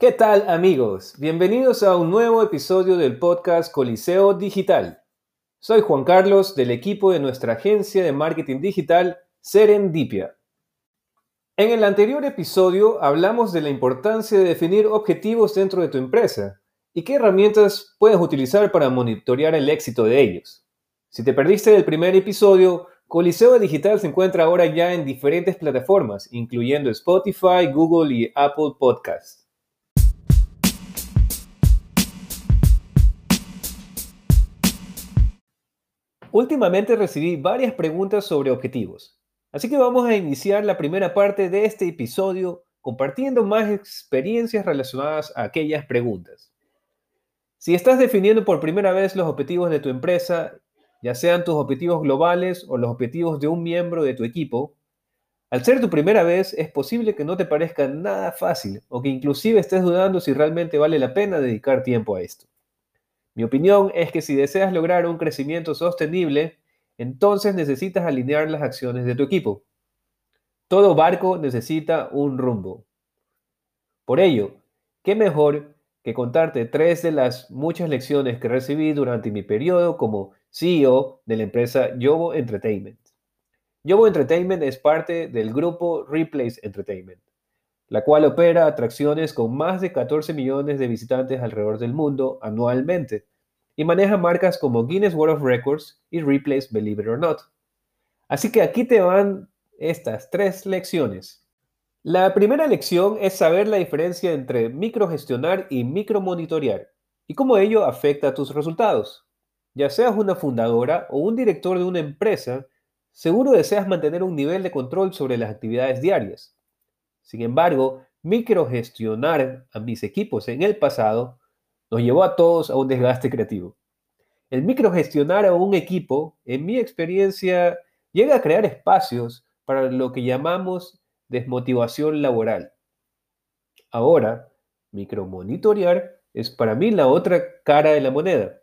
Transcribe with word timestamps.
¿Qué 0.00 0.10
tal 0.10 0.48
amigos? 0.48 1.14
Bienvenidos 1.18 1.84
a 1.84 1.94
un 1.94 2.10
nuevo 2.10 2.42
episodio 2.42 2.96
del 2.96 3.16
podcast 3.16 3.72
Coliseo 3.72 4.34
Digital. 4.34 5.04
Soy 5.60 5.82
Juan 5.82 6.02
Carlos 6.02 6.56
del 6.56 6.72
equipo 6.72 7.12
de 7.12 7.20
nuestra 7.20 7.52
agencia 7.52 8.02
de 8.02 8.10
marketing 8.10 8.60
digital 8.60 9.18
Serendipia. 9.40 10.36
En 11.56 11.70
el 11.70 11.84
anterior 11.84 12.24
episodio 12.24 13.00
hablamos 13.04 13.52
de 13.52 13.60
la 13.60 13.68
importancia 13.68 14.36
de 14.36 14.44
definir 14.44 14.88
objetivos 14.88 15.54
dentro 15.54 15.80
de 15.80 15.88
tu 15.88 15.98
empresa 15.98 16.60
y 16.92 17.04
qué 17.04 17.14
herramientas 17.14 17.94
puedes 18.00 18.18
utilizar 18.18 18.72
para 18.72 18.90
monitorear 18.90 19.54
el 19.54 19.70
éxito 19.70 20.02
de 20.04 20.20
ellos. 20.20 20.66
Si 21.08 21.22
te 21.22 21.32
perdiste 21.32 21.76
el 21.76 21.84
primer 21.84 22.16
episodio, 22.16 22.88
Coliseo 23.06 23.60
Digital 23.60 24.00
se 24.00 24.08
encuentra 24.08 24.42
ahora 24.42 24.66
ya 24.66 24.92
en 24.92 25.04
diferentes 25.04 25.54
plataformas, 25.54 26.28
incluyendo 26.32 26.90
Spotify, 26.90 27.70
Google 27.72 28.12
y 28.12 28.32
Apple 28.34 28.72
Podcasts. 28.76 29.43
Últimamente 36.34 36.96
recibí 36.96 37.36
varias 37.36 37.74
preguntas 37.74 38.24
sobre 38.24 38.50
objetivos, 38.50 39.16
así 39.52 39.70
que 39.70 39.76
vamos 39.76 40.04
a 40.04 40.16
iniciar 40.16 40.64
la 40.64 40.76
primera 40.76 41.14
parte 41.14 41.48
de 41.48 41.64
este 41.64 41.86
episodio 41.86 42.64
compartiendo 42.80 43.44
más 43.44 43.70
experiencias 43.70 44.66
relacionadas 44.66 45.32
a 45.36 45.44
aquellas 45.44 45.86
preguntas. 45.86 46.52
Si 47.58 47.76
estás 47.76 48.00
definiendo 48.00 48.44
por 48.44 48.58
primera 48.58 48.90
vez 48.90 49.14
los 49.14 49.28
objetivos 49.28 49.70
de 49.70 49.78
tu 49.78 49.90
empresa, 49.90 50.54
ya 51.02 51.14
sean 51.14 51.44
tus 51.44 51.54
objetivos 51.54 52.02
globales 52.02 52.66
o 52.68 52.78
los 52.78 52.90
objetivos 52.90 53.38
de 53.38 53.46
un 53.46 53.62
miembro 53.62 54.02
de 54.02 54.14
tu 54.14 54.24
equipo, 54.24 54.74
al 55.50 55.64
ser 55.64 55.80
tu 55.80 55.88
primera 55.88 56.24
vez 56.24 56.52
es 56.54 56.68
posible 56.68 57.14
que 57.14 57.24
no 57.24 57.36
te 57.36 57.44
parezca 57.44 57.86
nada 57.86 58.32
fácil 58.32 58.82
o 58.88 59.00
que 59.00 59.08
inclusive 59.08 59.60
estés 59.60 59.84
dudando 59.84 60.18
si 60.18 60.32
realmente 60.32 60.78
vale 60.78 60.98
la 60.98 61.14
pena 61.14 61.38
dedicar 61.38 61.84
tiempo 61.84 62.16
a 62.16 62.22
esto. 62.22 62.46
Mi 63.34 63.42
opinión 63.42 63.90
es 63.94 64.12
que 64.12 64.22
si 64.22 64.36
deseas 64.36 64.72
lograr 64.72 65.06
un 65.06 65.18
crecimiento 65.18 65.74
sostenible, 65.74 66.58
entonces 66.98 67.54
necesitas 67.54 68.04
alinear 68.04 68.48
las 68.48 68.62
acciones 68.62 69.04
de 69.04 69.14
tu 69.14 69.24
equipo. 69.24 69.64
Todo 70.68 70.94
barco 70.94 71.36
necesita 71.36 72.08
un 72.12 72.38
rumbo. 72.38 72.84
Por 74.04 74.20
ello, 74.20 74.56
¿qué 75.02 75.14
mejor 75.14 75.74
que 76.02 76.14
contarte 76.14 76.64
tres 76.66 77.02
de 77.02 77.12
las 77.12 77.50
muchas 77.50 77.88
lecciones 77.88 78.38
que 78.38 78.48
recibí 78.48 78.92
durante 78.92 79.30
mi 79.30 79.42
periodo 79.42 79.96
como 79.96 80.32
CEO 80.50 81.22
de 81.26 81.36
la 81.36 81.42
empresa 81.42 81.98
Yobo 81.98 82.34
Entertainment? 82.34 83.00
Yobo 83.82 84.06
Entertainment 84.06 84.62
es 84.62 84.78
parte 84.78 85.28
del 85.28 85.52
grupo 85.52 86.04
Replace 86.04 86.60
Entertainment, 86.62 87.20
la 87.88 88.04
cual 88.04 88.24
opera 88.24 88.66
atracciones 88.66 89.32
con 89.32 89.56
más 89.56 89.80
de 89.80 89.92
14 89.92 90.32
millones 90.32 90.78
de 90.78 90.88
visitantes 90.88 91.40
alrededor 91.40 91.78
del 91.78 91.92
mundo 91.92 92.38
anualmente 92.42 93.26
y 93.76 93.84
maneja 93.84 94.16
marcas 94.16 94.58
como 94.58 94.86
Guinness 94.86 95.14
World 95.14 95.36
of 95.36 95.42
Records 95.42 96.00
y 96.10 96.20
Replace 96.20 96.68
Believe 96.70 97.02
It 97.02 97.08
or 97.08 97.18
Not. 97.18 97.40
Así 98.28 98.50
que 98.50 98.62
aquí 98.62 98.84
te 98.84 99.00
van 99.00 99.48
estas 99.78 100.30
tres 100.30 100.64
lecciones. 100.66 101.44
La 102.02 102.34
primera 102.34 102.66
lección 102.66 103.16
es 103.20 103.34
saber 103.34 103.66
la 103.66 103.78
diferencia 103.78 104.32
entre 104.32 104.68
microgestionar 104.68 105.66
y 105.70 105.84
micromonitorear 105.84 106.90
y 107.26 107.34
cómo 107.34 107.56
ello 107.56 107.84
afecta 107.84 108.28
a 108.28 108.34
tus 108.34 108.54
resultados. 108.54 109.26
Ya 109.74 109.90
seas 109.90 110.14
una 110.16 110.34
fundadora 110.34 111.06
o 111.10 111.18
un 111.18 111.34
director 111.34 111.78
de 111.78 111.84
una 111.84 111.98
empresa, 111.98 112.66
seguro 113.10 113.52
deseas 113.52 113.88
mantener 113.88 114.22
un 114.22 114.36
nivel 114.36 114.62
de 114.62 114.70
control 114.70 115.14
sobre 115.14 115.36
las 115.36 115.50
actividades 115.50 116.00
diarias. 116.00 116.53
Sin 117.24 117.40
embargo, 117.40 118.04
microgestionar 118.22 119.66
a 119.72 119.80
mis 119.80 120.02
equipos 120.02 120.46
en 120.48 120.62
el 120.62 120.76
pasado 120.76 121.40
nos 121.90 122.02
llevó 122.02 122.22
a 122.22 122.36
todos 122.36 122.70
a 122.70 122.76
un 122.76 122.86
desgaste 122.86 123.30
creativo. 123.30 123.76
El 124.50 124.62
microgestionar 124.62 125.46
a 125.46 125.54
un 125.54 125.74
equipo, 125.74 126.36
en 126.44 126.66
mi 126.66 126.78
experiencia, 126.78 127.78
llega 128.12 128.36
a 128.36 128.42
crear 128.42 128.64
espacios 128.66 129.44
para 129.64 129.90
lo 129.90 130.12
que 130.12 130.22
llamamos 130.22 131.00
desmotivación 131.28 132.20
laboral. 132.20 132.72
Ahora, 133.90 134.52
micromonitorear 134.92 136.20
es 136.34 136.50
para 136.50 136.74
mí 136.74 136.90
la 136.90 137.08
otra 137.08 137.42
cara 137.64 137.92
de 137.92 138.02
la 138.02 138.10
moneda. 138.10 138.60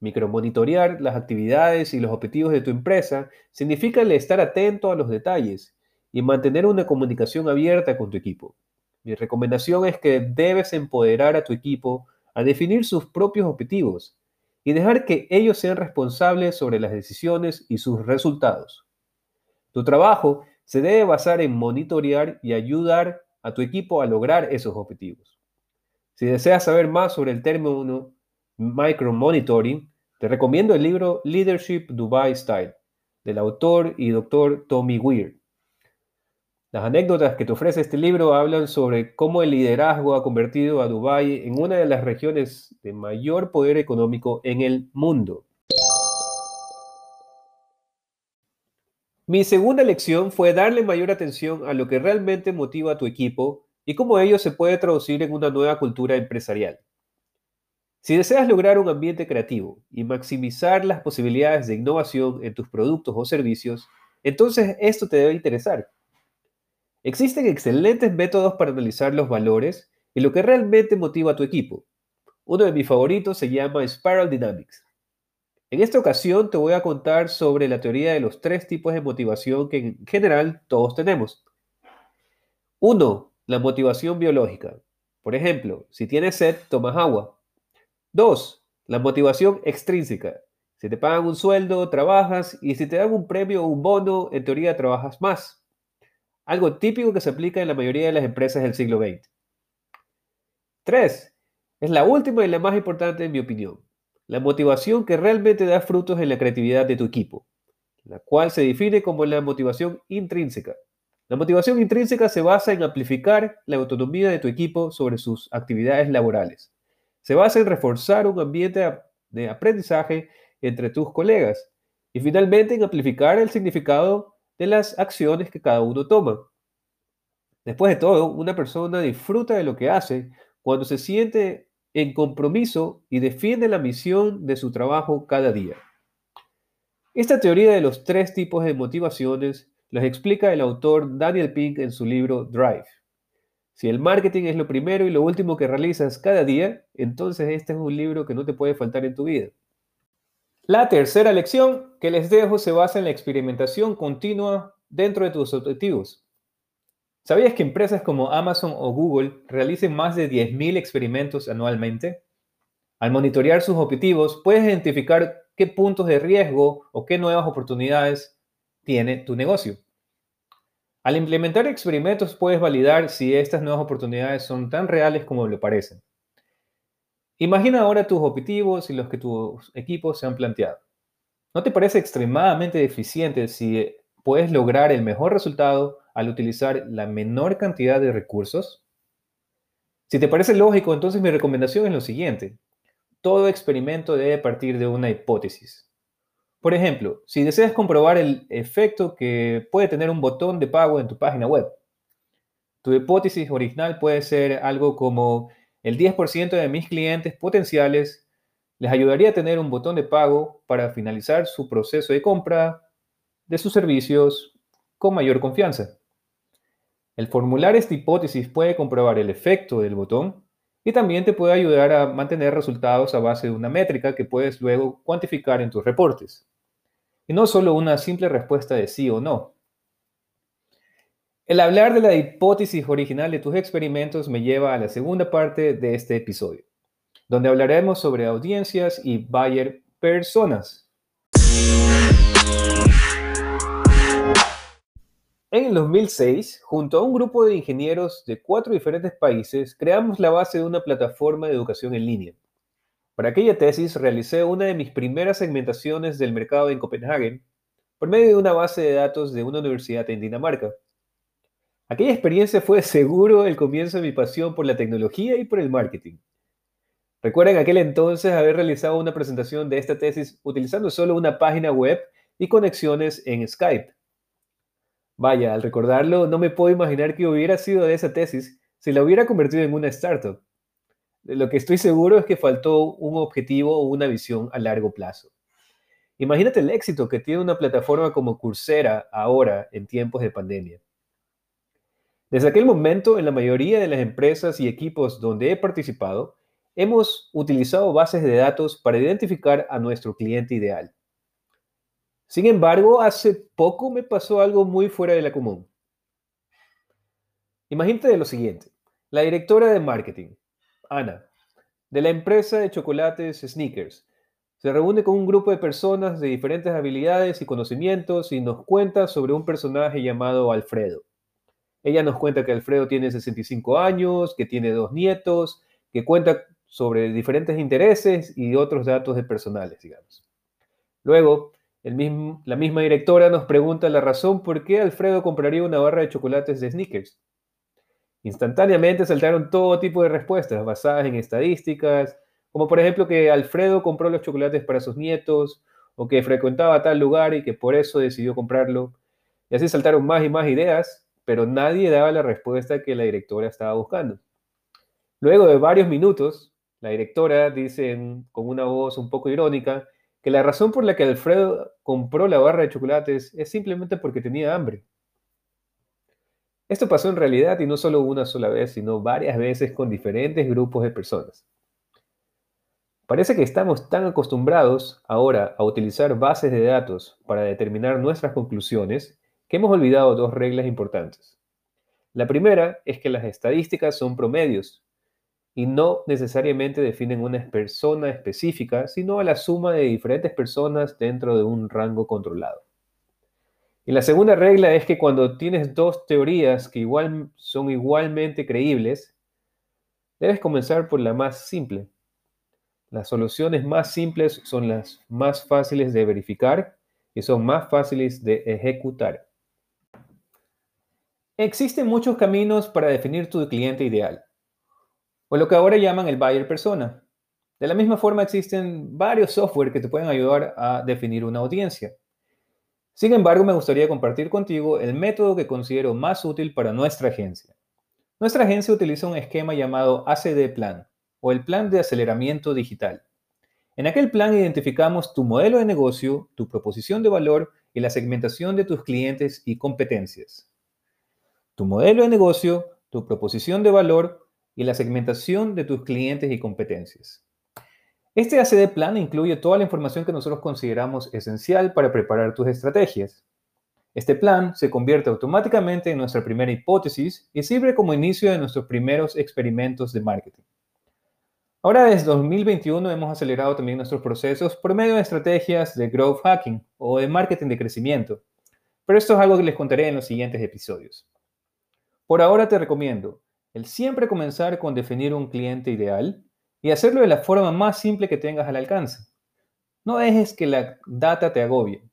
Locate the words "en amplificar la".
112.72-113.76